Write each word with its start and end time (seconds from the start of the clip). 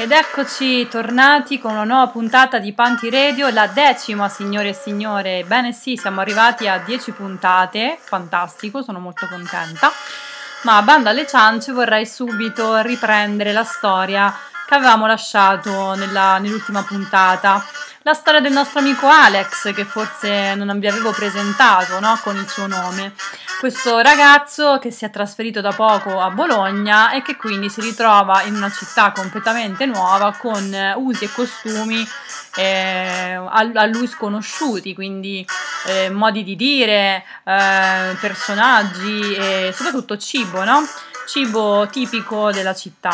Ed 0.00 0.12
eccoci 0.12 0.86
tornati 0.86 1.58
con 1.58 1.72
una 1.72 1.82
nuova 1.82 2.06
puntata 2.06 2.60
di 2.60 2.72
Panti 2.72 3.10
Radio, 3.10 3.48
la 3.48 3.66
decima 3.66 4.28
signore 4.28 4.68
e 4.68 4.72
signore. 4.72 5.42
Bene 5.44 5.72
sì, 5.72 5.96
siamo 5.96 6.20
arrivati 6.20 6.68
a 6.68 6.78
10 6.78 7.10
puntate, 7.10 7.98
fantastico, 8.00 8.80
sono 8.80 9.00
molto 9.00 9.26
contenta. 9.26 9.90
Ma 10.62 10.80
banda 10.82 11.10
alle 11.10 11.26
ciance 11.26 11.72
vorrei 11.72 12.06
subito 12.06 12.76
riprendere 12.76 13.52
la 13.52 13.64
storia 13.64 14.32
che 14.68 14.74
avevamo 14.76 15.08
lasciato 15.08 15.94
nella, 15.94 16.38
nell'ultima 16.38 16.84
puntata. 16.84 17.64
La 18.08 18.14
storia 18.14 18.40
del 18.40 18.52
nostro 18.52 18.78
amico 18.78 19.06
Alex, 19.06 19.74
che 19.74 19.84
forse 19.84 20.54
non 20.54 20.78
vi 20.78 20.86
avevo 20.86 21.10
presentato 21.10 22.00
no? 22.00 22.18
con 22.22 22.36
il 22.36 22.48
suo 22.48 22.66
nome 22.66 23.12
questo 23.58 23.98
ragazzo 23.98 24.78
che 24.78 24.90
si 24.90 25.04
è 25.04 25.10
trasferito 25.10 25.60
da 25.60 25.72
poco 25.72 26.18
a 26.18 26.30
Bologna 26.30 27.10
e 27.10 27.20
che 27.20 27.36
quindi 27.36 27.68
si 27.68 27.82
ritrova 27.82 28.44
in 28.44 28.54
una 28.54 28.70
città 28.70 29.12
completamente 29.12 29.84
nuova 29.84 30.34
con 30.38 30.74
usi 30.96 31.24
e 31.24 31.30
costumi 31.30 32.02
eh, 32.56 33.34
a, 33.34 33.86
lui 33.86 34.06
sconosciuti, 34.06 34.94
quindi 34.94 35.46
eh, 35.84 36.08
modi 36.08 36.44
di 36.44 36.56
dire, 36.56 37.24
eh, 37.44 38.16
personaggi 38.18 39.34
e 39.34 39.70
soprattutto 39.74 40.16
cibo, 40.16 40.64
no? 40.64 40.82
Cibo 41.26 41.86
tipico 41.90 42.50
della 42.52 42.74
città. 42.74 43.10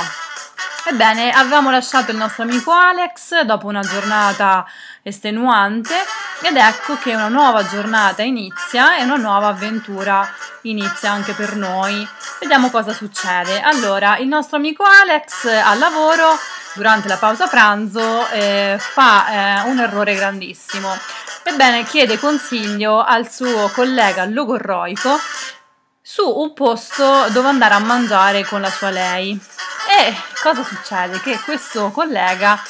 Ebbene, 0.87 1.31
avevamo 1.31 1.71
lasciato 1.71 2.11
il 2.11 2.19
nostro 2.19 2.43
amico 2.43 2.71
Alex 2.71 3.41
dopo 3.41 3.67
una 3.69 3.81
giornata 3.81 4.67
estenuante 5.03 5.95
ed 6.43 6.57
ecco 6.57 6.99
che 6.99 7.15
una 7.15 7.29
nuova 7.29 7.67
giornata 7.67 8.21
inizia 8.21 8.99
e 8.99 9.05
una 9.05 9.17
nuova 9.17 9.49
avventura 9.49 10.29
inizia 10.63 11.11
anche 11.11 11.33
per 11.33 11.57
noi. 11.57 12.07
Vediamo 12.39 12.69
cosa 12.69 12.93
succede. 12.93 13.63
Allora, 13.63 14.19
il 14.19 14.29
nostro 14.29 14.59
amico 14.59 14.85
Alex 14.85 15.47
al 15.47 15.79
lavoro 15.79 16.39
durante 16.75 17.09
la 17.09 17.17
pausa 17.17 17.47
pranzo 17.47 18.29
eh, 18.29 18.77
fa 18.79 19.63
eh, 19.63 19.69
un 19.71 19.79
errore 19.79 20.15
grandissimo. 20.15 20.95
Ebbene, 21.45 21.85
chiede 21.85 22.19
consiglio 22.19 23.03
al 23.03 23.31
suo 23.31 23.71
collega 23.71 24.27
logorroico 24.27 25.19
su 26.03 26.29
un 26.29 26.53
posto 26.53 27.29
dove 27.31 27.49
andare 27.49 27.73
a 27.73 27.79
mangiare 27.79 28.45
con 28.45 28.61
la 28.61 28.71
sua 28.71 28.91
lei. 28.91 29.41
E 29.97 30.13
cosa 30.43 30.65
succede? 30.65 31.21
Che 31.21 31.39
questo 31.45 31.91
collega 31.93 32.61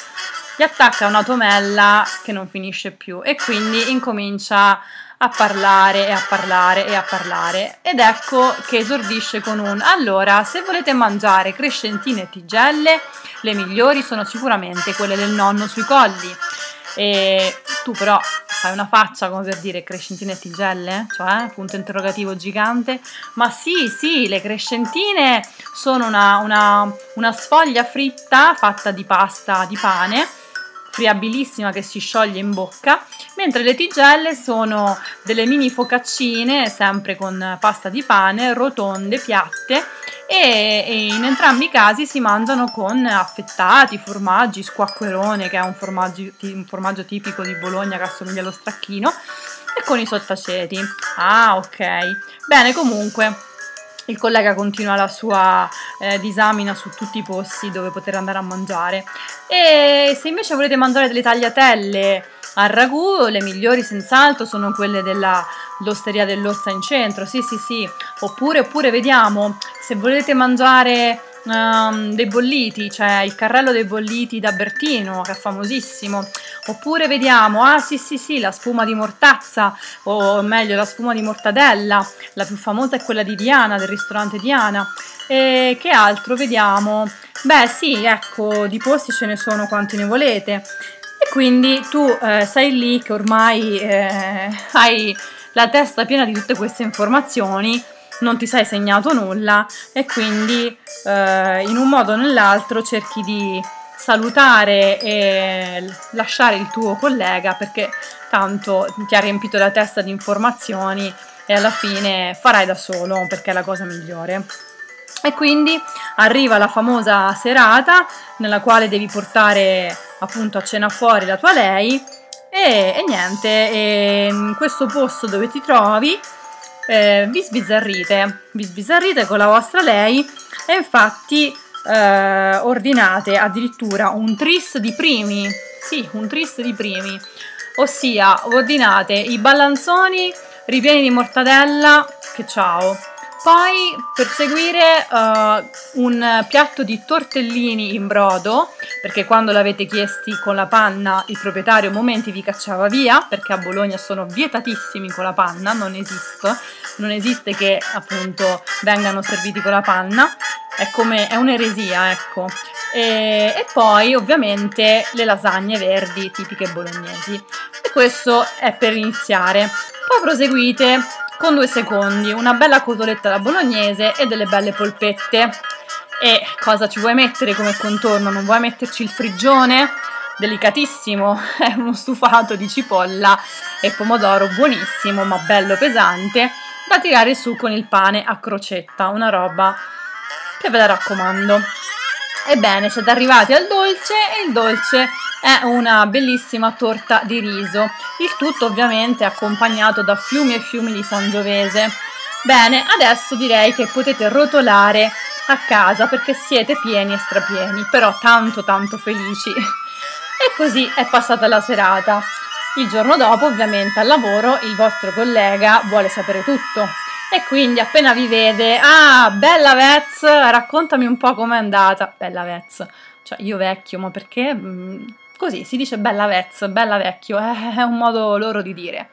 gli 0.55 0.61
attacca 0.61 1.07
una 1.07 1.23
tomella 1.23 2.07
che 2.23 2.31
non 2.31 2.47
finisce 2.47 2.91
più 2.91 3.21
e 3.23 3.35
quindi 3.35 3.89
incomincia 3.89 4.79
a 5.17 5.29
parlare 5.29 6.07
e 6.07 6.11
a 6.11 6.23
parlare 6.29 6.85
e 6.85 6.93
a 6.93 7.01
parlare 7.01 7.79
ed 7.81 7.99
ecco 7.99 8.53
che 8.67 8.77
esordisce 8.77 9.41
con 9.41 9.59
un 9.59 9.81
allora 9.81 10.43
se 10.43 10.61
volete 10.61 10.93
mangiare 10.93 11.53
crescentine 11.53 12.23
e 12.23 12.29
tigelle 12.29 13.01
le 13.41 13.53
migliori 13.53 14.03
sono 14.03 14.23
sicuramente 14.23 14.93
quelle 14.93 15.15
del 15.15 15.31
nonno 15.31 15.67
sui 15.67 15.83
colli 15.83 16.35
e 16.95 17.61
tu 17.83 17.91
però 17.91 18.19
fai 18.65 18.73
una 18.73 18.87
faccia 18.87 19.29
come 19.29 19.43
per 19.43 19.59
dire 19.59 19.83
crescentine 19.83 20.31
e 20.31 20.39
tigelle? 20.39 21.05
Cioè, 21.15 21.51
punto 21.53 21.75
interrogativo 21.75 22.35
gigante. 22.35 22.99
Ma 23.35 23.51
sì, 23.51 23.87
sì, 23.95 24.27
le 24.27 24.41
crescentine 24.41 25.47
sono 25.73 26.07
una, 26.07 26.37
una, 26.37 26.91
una 27.15 27.31
sfoglia 27.31 27.83
fritta 27.83 28.55
fatta 28.55 28.89
di 28.89 29.03
pasta 29.03 29.65
di 29.65 29.77
pane 29.79 30.27
friabilissima 30.95 31.73
che 31.73 31.81
si 31.81 31.99
scioglie 31.99 32.39
in 32.39 32.53
bocca, 32.53 33.05
mentre 33.35 33.63
le 33.63 33.75
tigelle 33.75 34.33
sono 34.33 34.97
delle 35.25 35.45
mini 35.45 35.69
focaccine, 35.69 36.69
sempre 36.69 37.17
con 37.17 37.57
pasta 37.59 37.89
di 37.89 38.01
pane, 38.01 38.53
rotonde, 38.53 39.19
piatte 39.19 39.83
e, 40.27 40.85
e 40.87 41.07
in 41.07 41.23
entrambi 41.23 41.65
i 41.65 41.69
casi 41.69 42.05
si 42.05 42.19
mangiano 42.19 42.69
con 42.71 43.05
affettati, 43.05 44.01
formaggi, 44.03 44.63
squacquerone 44.63 45.49
che 45.49 45.57
è 45.57 45.61
un 45.61 45.75
formaggio, 45.75 46.31
un 46.41 46.65
formaggio 46.65 47.05
tipico 47.05 47.43
di 47.43 47.55
Bologna 47.55 47.97
che 47.97 48.03
assomiglia 48.03 48.41
allo 48.41 48.51
stracchino 48.51 49.09
e 49.09 49.83
con 49.85 49.99
i 49.99 50.05
sottaceti. 50.05 50.79
Ah 51.17 51.57
ok, 51.57 51.77
bene 52.47 52.73
comunque 52.73 53.53
il 54.05 54.17
collega 54.17 54.53
continua 54.53 54.95
la 54.95 55.07
sua 55.07 55.69
eh, 55.99 56.19
disamina 56.19 56.75
su 56.75 56.89
tutti 56.89 57.19
i 57.19 57.23
posti 57.23 57.71
dove 57.71 57.91
poter 57.91 58.15
andare 58.15 58.37
a 58.37 58.41
mangiare. 58.41 59.03
E 59.47 60.17
se 60.19 60.27
invece 60.27 60.55
volete 60.55 60.75
mangiare 60.75 61.07
delle 61.07 61.21
tagliatelle 61.21 62.29
al 62.55 62.69
ragù, 62.69 63.25
le 63.27 63.41
migliori 63.41 63.83
senz'altro 63.83 64.45
sono 64.45 64.71
quelle 64.71 65.01
dell'osteria 65.01 66.25
dell'Orsa 66.25 66.69
in 66.69 66.81
centro. 66.81 67.25
Sì, 67.25 67.41
sì, 67.41 67.57
sì. 67.57 67.89
Oppure, 68.19 68.59
oppure 68.59 68.91
vediamo, 68.91 69.57
se 69.81 69.95
volete 69.95 70.33
mangiare 70.33 71.21
um, 71.45 72.13
dei 72.13 72.27
bolliti, 72.27 72.89
cioè 72.91 73.21
il 73.21 73.35
carrello 73.35 73.71
dei 73.71 73.85
bolliti 73.85 74.39
da 74.39 74.51
Bertino, 74.51 75.21
che 75.21 75.31
è 75.31 75.35
famosissimo. 75.35 76.27
Oppure 76.67 77.07
vediamo, 77.07 77.63
ah 77.63 77.79
sì 77.79 77.97
sì 77.97 78.17
sì, 78.17 78.39
la 78.39 78.51
spuma 78.51 78.85
di 78.85 78.93
mortazza, 78.93 79.77
o 80.03 80.41
meglio 80.41 80.75
la 80.75 80.85
spuma 80.85 81.13
di 81.13 81.21
mortadella, 81.21 82.05
la 82.33 82.45
più 82.45 82.55
famosa 82.55 82.95
è 82.95 83.03
quella 83.03 83.23
di 83.23 83.35
Diana, 83.35 83.77
del 83.77 83.87
ristorante 83.87 84.37
Diana. 84.39 84.87
E 85.27 85.77
che 85.79 85.89
altro 85.89 86.35
vediamo? 86.35 87.09
Beh 87.43 87.67
sì, 87.67 88.03
ecco, 88.03 88.67
di 88.67 88.77
posti 88.77 89.11
ce 89.11 89.25
ne 89.25 89.35
sono 89.35 89.67
quanti 89.67 89.97
ne 89.97 90.05
volete. 90.05 90.63
E 91.17 91.29
quindi 91.31 91.81
tu 91.89 92.05
eh, 92.21 92.45
sei 92.45 92.77
lì 92.77 93.01
che 93.01 93.13
ormai 93.13 93.79
eh, 93.79 94.49
hai 94.73 95.15
la 95.53 95.69
testa 95.69 96.05
piena 96.05 96.25
di 96.25 96.33
tutte 96.33 96.55
queste 96.55 96.83
informazioni 96.83 97.81
non 98.19 98.37
ti 98.37 98.47
sei 98.47 98.65
segnato 98.65 99.13
nulla 99.13 99.65
e 99.91 100.05
quindi 100.05 100.77
eh, 101.05 101.61
in 101.61 101.77
un 101.77 101.89
modo 101.89 102.13
o 102.13 102.15
nell'altro 102.15 102.81
cerchi 102.81 103.21
di 103.21 103.61
salutare 103.97 104.99
e 104.99 105.83
lasciare 106.11 106.57
il 106.57 106.67
tuo 106.67 106.95
collega 106.95 107.53
perché 107.53 107.89
tanto 108.29 108.93
ti 109.07 109.15
ha 109.15 109.19
riempito 109.19 109.57
la 109.57 109.71
testa 109.71 110.01
di 110.01 110.11
informazioni 110.11 111.13
e 111.45 111.53
alla 111.53 111.71
fine 111.71 112.37
farai 112.39 112.65
da 112.65 112.75
solo 112.75 113.25
perché 113.27 113.51
è 113.51 113.53
la 113.53 113.63
cosa 113.63 113.85
migliore. 113.85 114.45
E 115.21 115.33
quindi 115.33 115.79
arriva 116.17 116.57
la 116.57 116.67
famosa 116.67 117.33
serata 117.33 118.05
nella 118.37 118.59
quale 118.59 118.87
devi 118.87 119.07
portare 119.07 119.95
appunto 120.19 120.57
a 120.57 120.63
cena 120.63 120.89
fuori 120.89 121.25
la 121.25 121.37
tua 121.37 121.53
lei 121.53 122.03
e, 122.49 122.95
e 122.95 123.03
niente, 123.07 123.49
e 123.49 124.27
in 124.29 124.53
questo 124.55 124.85
posto 124.85 125.27
dove 125.27 125.49
ti 125.49 125.61
trovi 125.61 126.19
eh, 126.87 127.27
vi 127.29 127.41
sbizzarrite, 127.41 128.39
vi 128.51 128.63
sbizzarrite 128.63 129.25
con 129.25 129.37
la 129.37 129.47
vostra 129.47 129.81
lei 129.81 130.27
e 130.67 130.75
infatti 130.75 131.53
eh, 131.87 132.57
ordinate 132.57 133.37
addirittura 133.37 134.09
un 134.09 134.35
tris 134.35 134.77
di 134.77 134.93
primi, 134.93 135.47
sì, 135.81 136.07
un 136.11 136.27
tris 136.27 136.61
di 136.61 136.73
primi, 136.73 137.19
ossia 137.75 138.47
ordinate 138.47 139.13
i 139.13 139.37
ballanzoni 139.37 140.33
ripieni 140.65 141.01
di 141.01 141.09
mortadella, 141.09 142.05
che 142.33 142.45
ciao, 142.47 142.97
poi 143.45 143.95
per 144.15 144.25
seguire 144.25 145.05
uh, 145.07 146.01
un 146.01 146.43
piatto 146.49 146.81
di 146.81 146.99
tortellini 147.05 147.93
in 147.93 148.07
brodo, 148.07 148.73
perché 149.03 149.25
quando 149.25 149.51
l'avete 149.51 149.85
chiesti 149.85 150.31
con 150.43 150.55
la 150.55 150.65
panna 150.65 151.23
il 151.27 151.37
proprietario 151.39 151.91
momenti 151.91 152.31
vi 152.31 152.41
cacciava 152.41 152.87
via, 152.87 153.23
perché 153.29 153.53
a 153.53 153.57
Bologna 153.57 153.97
sono 153.97 154.25
vietatissimi 154.25 155.11
con 155.11 155.25
la 155.25 155.33
panna, 155.33 155.73
non 155.73 155.93
esiste, 155.93 156.57
non 156.95 157.11
esiste 157.11 157.53
che 157.55 157.79
appunto 157.93 158.63
vengano 158.81 159.21
serviti 159.21 159.61
con 159.61 159.73
la 159.73 159.81
panna, 159.81 160.35
è 160.75 160.89
come 160.89 161.27
è 161.27 161.35
un'eresia, 161.35 162.09
ecco. 162.09 162.47
E, 162.95 163.53
e 163.57 163.65
poi 163.71 164.15
ovviamente 164.15 165.05
le 165.11 165.23
lasagne 165.23 165.77
verdi 165.77 166.31
tipiche 166.31 166.67
bolognesi. 166.69 167.35
E 167.35 167.91
questo 167.91 168.43
è 168.59 168.73
per 168.73 168.97
iniziare. 168.97 169.69
Poi 170.07 170.21
proseguite 170.21 170.99
con 171.37 171.55
due 171.55 171.67
secondi, 171.67 172.31
una 172.31 172.53
bella 172.53 172.81
cotoletta 172.81 173.27
alla 173.27 173.39
bolognese 173.39 174.13
e 174.15 174.25
delle 174.25 174.45
belle 174.45 174.71
polpette. 174.71 175.49
E 176.21 176.45
cosa 176.59 176.87
ci 176.87 176.99
vuoi 176.99 177.13
mettere 177.13 177.53
come 177.53 177.75
contorno? 177.77 178.29
Non 178.29 178.45
vuoi 178.45 178.59
metterci 178.59 179.03
il 179.03 179.09
frigione? 179.09 179.89
Delicatissimo, 180.37 181.39
è 181.59 181.73
uno 181.75 181.93
stufato 181.93 182.55
di 182.55 182.67
cipolla 182.67 183.39
e 183.81 183.91
pomodoro 183.91 184.47
buonissimo 184.47 185.23
ma 185.23 185.37
bello 185.37 185.75
pesante 185.77 186.51
da 186.87 186.99
tirare 186.99 187.35
su 187.35 187.55
con 187.55 187.71
il 187.71 187.85
pane 187.87 188.23
a 188.23 188.37
crocetta, 188.37 189.07
una 189.07 189.29
roba 189.29 189.75
che 190.59 190.69
ve 190.69 190.77
la 190.77 190.85
raccomando. 190.85 191.61
Ebbene, 192.47 192.89
siete 192.89 193.09
arrivati 193.09 193.53
al 193.53 193.65
dolce 193.67 194.13
e 194.37 194.47
il 194.47 194.53
dolce 194.53 195.09
è 195.45 195.63
una 195.63 196.07
bellissima 196.07 196.71
torta 196.71 197.21
di 197.23 197.39
riso, 197.39 197.83
il 197.83 198.35
tutto 198.35 198.65
ovviamente 198.65 199.23
accompagnato 199.23 200.01
da 200.01 200.15
fiumi 200.15 200.55
e 200.55 200.59
fiumi 200.59 200.91
di 200.91 201.03
sangiovese. 201.03 201.87
Bene, 202.41 202.83
adesso 202.95 203.35
direi 203.35 203.71
che 203.75 203.85
potete 203.85 204.27
rotolare 204.29 205.11
a 205.47 205.57
casa 205.67 206.07
perché 206.07 206.33
siete 206.33 206.75
pieni 206.81 207.13
e 207.13 207.19
strapieni, 207.19 207.85
però 207.91 208.17
tanto 208.19 208.63
tanto 208.63 208.97
felici. 208.97 209.51
E 209.51 210.55
così 210.57 210.91
è 210.95 211.05
passata 211.05 211.47
la 211.47 211.61
serata. 211.61 212.23
Il 212.77 212.89
giorno 212.89 213.15
dopo, 213.15 213.45
ovviamente 213.45 213.99
al 213.99 214.07
lavoro, 214.07 214.57
il 214.63 214.75
vostro 214.75 215.11
collega 215.13 215.81
vuole 215.85 216.09
sapere 216.09 216.43
tutto. 216.43 216.87
E 217.31 217.43
quindi 217.47 217.79
appena 217.79 218.13
vi 218.13 218.27
vede, 218.27 218.79
ah, 218.81 219.29
bella 219.29 219.75
Vez, 219.75 220.23
raccontami 220.23 221.05
un 221.05 221.17
po' 221.17 221.35
com'è 221.35 221.57
andata. 221.57 222.11
Bella 222.17 222.43
Vez, 222.43 222.83
cioè 223.21 223.37
io 223.41 223.57
vecchio, 223.57 223.99
ma 223.99 224.09
perché? 224.09 224.57
Così 225.37 225.63
si 225.63 225.75
dice 225.75 225.97
bella 225.97 226.27
vez, 226.27 226.65
bella 226.67 226.97
vecchio, 226.97 227.37
è 227.37 227.81
un 227.81 227.97
modo 227.97 228.37
loro 228.37 228.61
di 228.61 228.73
dire. 228.73 229.09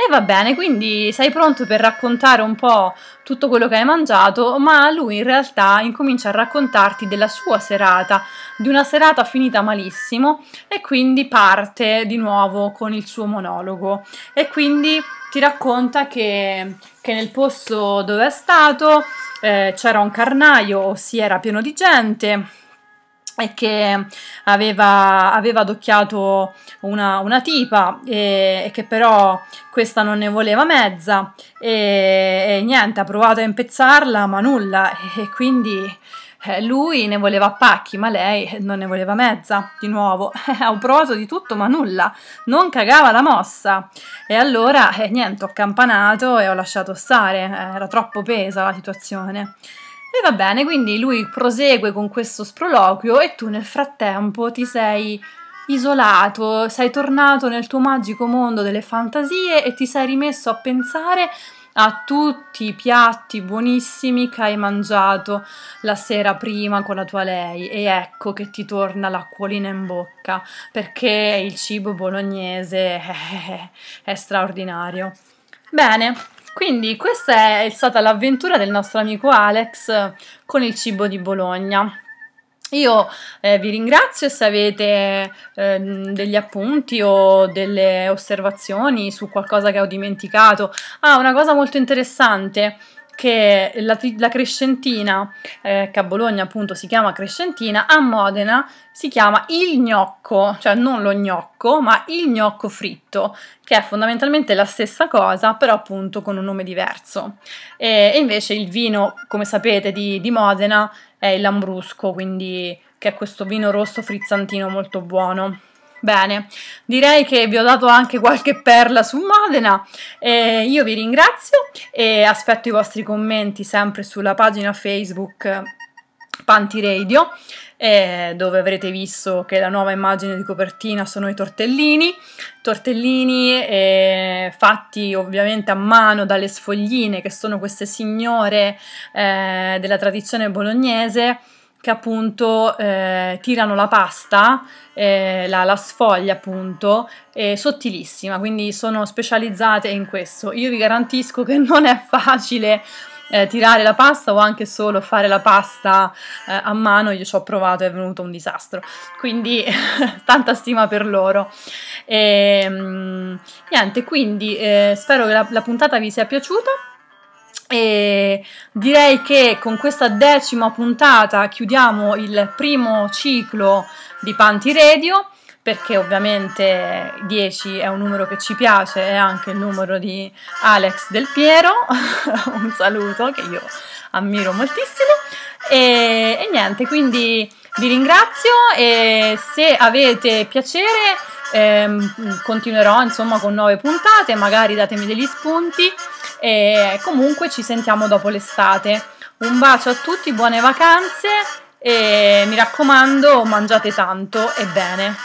E 0.00 0.08
va 0.08 0.20
bene, 0.20 0.54
quindi 0.54 1.12
sei 1.12 1.32
pronto 1.32 1.66
per 1.66 1.80
raccontare 1.80 2.40
un 2.40 2.54
po' 2.54 2.94
tutto 3.24 3.48
quello 3.48 3.66
che 3.66 3.76
hai 3.76 3.84
mangiato, 3.84 4.56
ma 4.60 4.88
lui 4.92 5.16
in 5.16 5.24
realtà 5.24 5.80
incomincia 5.80 6.28
a 6.28 6.32
raccontarti 6.32 7.08
della 7.08 7.26
sua 7.26 7.58
serata, 7.58 8.22
di 8.56 8.68
una 8.68 8.84
serata 8.84 9.24
finita 9.24 9.60
malissimo 9.60 10.44
e 10.68 10.80
quindi 10.80 11.26
parte 11.26 12.04
di 12.06 12.16
nuovo 12.16 12.70
con 12.70 12.92
il 12.94 13.06
suo 13.08 13.26
monologo 13.26 14.06
e 14.32 14.46
quindi 14.46 15.02
ti 15.32 15.40
racconta 15.40 16.06
che, 16.06 16.76
che 17.00 17.12
nel 17.12 17.30
posto 17.30 18.02
dove 18.02 18.26
è 18.26 18.30
stato 18.30 19.02
eh, 19.40 19.74
c'era 19.76 19.98
un 19.98 20.12
carnaio, 20.12 20.78
ossia 20.78 21.24
era 21.24 21.40
pieno 21.40 21.60
di 21.60 21.72
gente 21.72 22.66
e 23.38 23.54
che 23.54 24.06
aveva, 24.44 25.32
aveva 25.32 25.60
adocchiato 25.60 26.54
una, 26.80 27.20
una 27.20 27.40
tipa 27.40 28.00
e, 28.04 28.64
e, 28.66 28.70
che 28.72 28.82
però 28.82 29.40
questa 29.70 30.02
non 30.02 30.18
ne 30.18 30.28
voleva 30.28 30.64
mezza 30.64 31.32
e, 31.60 32.58
e, 32.58 32.62
niente, 32.64 32.98
ha 32.98 33.04
provato 33.04 33.38
a 33.38 33.44
impezzarla 33.44 34.26
ma 34.26 34.40
nulla 34.40 34.90
e 35.16 35.28
quindi 35.28 35.98
eh, 36.42 36.60
lui 36.62 37.06
ne 37.06 37.16
voleva 37.16 37.52
pacchi 37.52 37.96
ma 37.96 38.08
lei 38.08 38.58
non 38.60 38.78
ne 38.78 38.86
voleva 38.86 39.14
mezza 39.14 39.70
di 39.78 39.86
nuovo, 39.86 40.32
ho 40.68 40.78
provato 40.78 41.14
di 41.14 41.26
tutto 41.26 41.54
ma 41.54 41.68
nulla, 41.68 42.12
non 42.46 42.70
cagava 42.70 43.12
la 43.12 43.22
mossa 43.22 43.88
e 44.26 44.34
allora 44.34 44.92
eh, 44.94 45.10
niente, 45.10 45.44
ho 45.44 45.50
campanato 45.52 46.38
e 46.38 46.48
ho 46.48 46.54
lasciato 46.54 46.92
stare, 46.94 47.40
era 47.40 47.86
troppo 47.86 48.22
pesa 48.22 48.64
la 48.64 48.72
situazione. 48.72 49.54
E 50.10 50.20
va 50.22 50.32
bene, 50.32 50.64
quindi 50.64 50.98
lui 50.98 51.28
prosegue 51.28 51.92
con 51.92 52.08
questo 52.08 52.44
sproloquio 52.44 53.20
e 53.20 53.34
tu 53.34 53.48
nel 53.48 53.64
frattempo 53.64 54.50
ti 54.50 54.64
sei 54.64 55.20
isolato, 55.68 56.68
sei 56.68 56.90
tornato 56.90 57.48
nel 57.48 57.66
tuo 57.66 57.78
magico 57.78 58.26
mondo 58.26 58.62
delle 58.62 58.82
fantasie 58.82 59.64
e 59.64 59.74
ti 59.74 59.86
sei 59.86 60.06
rimesso 60.06 60.50
a 60.50 60.56
pensare 60.56 61.30
a 61.80 62.02
tutti 62.04 62.64
i 62.64 62.72
piatti 62.72 63.40
buonissimi 63.40 64.28
che 64.28 64.42
hai 64.42 64.56
mangiato 64.56 65.44
la 65.82 65.94
sera 65.94 66.34
prima 66.34 66.82
con 66.82 66.96
la 66.96 67.04
tua 67.04 67.22
lei 67.22 67.68
e 67.68 67.84
ecco 67.84 68.32
che 68.32 68.50
ti 68.50 68.64
torna 68.64 69.08
l'acquolina 69.08 69.68
in 69.68 69.86
bocca 69.86 70.42
perché 70.72 71.40
il 71.44 71.54
cibo 71.54 71.92
bolognese 71.94 73.00
è, 74.02 74.14
straordinario. 74.14 75.12
Bene, 75.70 76.16
quindi 76.58 76.96
questa 76.96 77.62
è 77.62 77.70
stata 77.70 78.00
l'avventura 78.00 78.58
del 78.58 78.68
nostro 78.68 78.98
amico 78.98 79.28
Alex 79.28 80.12
con 80.44 80.60
il 80.64 80.74
cibo 80.74 81.06
di 81.06 81.16
Bologna. 81.20 81.88
Io 82.70 83.08
eh, 83.40 83.60
vi 83.60 83.70
ringrazio 83.70 84.28
se 84.28 84.44
avete 84.44 85.32
eh, 85.54 85.78
degli 85.78 86.34
appunti 86.34 87.00
o 87.00 87.46
delle 87.46 88.08
osservazioni 88.08 89.12
su 89.12 89.28
qualcosa 89.28 89.70
che 89.70 89.78
ho 89.78 89.86
dimenticato. 89.86 90.72
Ah, 90.98 91.18
una 91.18 91.32
cosa 91.32 91.54
molto 91.54 91.76
interessante 91.76 92.76
che 93.18 93.72
la, 93.78 93.98
la 94.16 94.28
Crescentina, 94.28 95.34
eh, 95.60 95.90
che 95.92 95.98
a 95.98 96.04
Bologna 96.04 96.44
appunto 96.44 96.74
si 96.74 96.86
chiama 96.86 97.10
Crescentina, 97.12 97.88
a 97.88 97.98
Modena 97.98 98.70
si 98.92 99.08
chiama 99.08 99.44
il 99.48 99.80
gnocco, 99.80 100.56
cioè 100.60 100.76
non 100.76 101.02
lo 101.02 101.12
gnocco, 101.12 101.80
ma 101.80 102.04
il 102.06 102.28
gnocco 102.28 102.68
fritto, 102.68 103.36
che 103.64 103.76
è 103.76 103.82
fondamentalmente 103.82 104.54
la 104.54 104.64
stessa 104.64 105.08
cosa, 105.08 105.54
però 105.54 105.72
appunto 105.72 106.22
con 106.22 106.36
un 106.36 106.44
nome 106.44 106.62
diverso. 106.62 107.38
E, 107.76 108.12
e 108.14 108.18
invece 108.18 108.54
il 108.54 108.68
vino, 108.68 109.14
come 109.26 109.44
sapete, 109.44 109.90
di, 109.90 110.20
di 110.20 110.30
Modena 110.30 110.88
è 111.18 111.26
il 111.26 111.40
Lambrusco, 111.40 112.12
quindi 112.12 112.78
che 112.98 113.08
è 113.08 113.14
questo 113.14 113.44
vino 113.44 113.72
rosso 113.72 114.00
frizzantino 114.00 114.68
molto 114.68 115.00
buono. 115.00 115.58
Bene, 116.00 116.46
direi 116.84 117.24
che 117.24 117.48
vi 117.48 117.58
ho 117.58 117.62
dato 117.62 117.86
anche 117.86 118.20
qualche 118.20 118.60
perla 118.62 119.02
su 119.02 119.18
Modena. 119.18 119.84
Eh, 120.20 120.64
io 120.64 120.84
vi 120.84 120.94
ringrazio 120.94 121.58
e 121.90 122.22
aspetto 122.22 122.68
i 122.68 122.72
vostri 122.72 123.02
commenti 123.02 123.64
sempre 123.64 124.04
sulla 124.04 124.34
pagina 124.34 124.72
Facebook 124.72 125.62
Panti 126.44 126.80
Radio, 126.80 127.30
eh, 127.76 128.34
dove 128.36 128.60
avrete 128.60 128.92
visto 128.92 129.44
che 129.44 129.58
la 129.58 129.68
nuova 129.68 129.90
immagine 129.90 130.36
di 130.36 130.44
copertina 130.44 131.04
sono 131.04 131.28
i 131.28 131.34
tortellini. 131.34 132.14
Tortellini 132.62 133.60
eh, 133.66 134.54
fatti 134.56 135.14
ovviamente 135.14 135.72
a 135.72 135.74
mano 135.74 136.24
dalle 136.26 136.46
sfogline, 136.46 137.20
che 137.20 137.30
sono 137.30 137.58
queste 137.58 137.86
signore 137.86 138.78
eh, 139.12 139.78
della 139.80 139.98
tradizione 139.98 140.48
bolognese 140.48 141.38
che 141.88 141.90
appunto 141.90 142.76
eh, 142.76 143.38
tirano 143.40 143.74
la 143.74 143.88
pasta, 143.88 144.62
eh, 144.92 145.46
la, 145.48 145.64
la, 145.64 145.76
sfoglia 145.76 146.34
appunto, 146.34 147.08
è 147.32 147.54
sottilissima, 147.54 148.38
quindi 148.38 148.74
sono 148.74 149.06
specializzate 149.06 149.88
in 149.88 150.06
questo. 150.06 150.52
Io 150.52 150.68
vi 150.68 150.76
garantisco 150.76 151.42
che 151.44 151.56
non 151.56 151.86
è 151.86 151.98
facile 152.06 152.82
eh, 153.30 153.46
tirare 153.46 153.82
la 153.82 153.94
pasta 153.94 154.34
o 154.34 154.36
anche 154.36 154.66
solo 154.66 155.00
fare 155.00 155.28
la 155.28 155.40
pasta 155.40 156.12
eh, 156.46 156.60
a 156.62 156.74
mano, 156.74 157.10
io 157.10 157.24
ci 157.24 157.34
ho 157.34 157.42
provato 157.42 157.84
e 157.84 157.86
è 157.86 157.90
venuto 157.90 158.20
un 158.20 158.30
disastro, 158.30 158.82
quindi 159.18 159.64
tanta 160.26 160.52
stima 160.52 160.88
per 160.88 161.06
loro. 161.06 161.50
E, 162.04 162.60
ehm, 162.64 163.38
niente, 163.70 164.04
quindi 164.04 164.56
eh, 164.56 164.92
spero 164.94 165.26
che 165.26 165.32
la, 165.32 165.46
la 165.50 165.62
puntata 165.62 165.98
vi 165.98 166.10
sia 166.10 166.26
piaciuta. 166.26 166.70
E 167.70 168.42
direi 168.72 169.20
che 169.22 169.58
con 169.60 169.76
questa 169.76 170.08
decima 170.08 170.70
puntata 170.70 171.48
chiudiamo 171.48 172.16
il 172.16 172.52
primo 172.56 173.10
ciclo 173.10 173.86
di 174.20 174.34
Panti 174.34 174.72
Radio 174.72 175.28
perché 175.60 175.98
ovviamente 175.98 177.12
10 177.26 177.76
è 177.76 177.88
un 177.88 177.98
numero 177.98 178.26
che 178.26 178.38
ci 178.38 178.54
piace, 178.54 179.02
è 179.02 179.14
anche 179.14 179.50
il 179.50 179.58
numero 179.58 179.98
di 179.98 180.32
Alex 180.62 181.10
Del 181.10 181.28
Piero, 181.30 181.84
un 182.54 182.72
saluto 182.74 183.30
che 183.32 183.42
io 183.42 183.60
ammiro 184.12 184.52
moltissimo. 184.54 185.12
E, 185.68 186.38
e 186.40 186.48
niente, 186.50 186.86
quindi 186.86 187.46
vi 187.76 187.86
ringrazio 187.86 188.50
e 188.74 189.38
se 189.52 189.76
avete 189.76 190.46
piacere 190.48 191.16
ehm, 191.52 192.40
continuerò 192.44 193.02
insomma 193.02 193.38
con 193.38 193.52
nuove 193.52 193.76
puntate, 193.76 194.34
magari 194.36 194.74
datemi 194.74 195.04
degli 195.04 195.26
spunti 195.26 195.92
e 196.40 196.98
comunque 197.02 197.50
ci 197.50 197.62
sentiamo 197.62 198.08
dopo 198.08 198.28
l'estate. 198.28 199.02
Un 199.38 199.58
bacio 199.58 199.90
a 199.90 199.94
tutti, 199.94 200.32
buone 200.32 200.60
vacanze 200.60 201.28
e 201.78 202.44
mi 202.46 202.56
raccomando 202.56 203.44
mangiate 203.44 203.92
tanto 203.92 204.54
e 204.54 204.64
bene. 204.66 205.16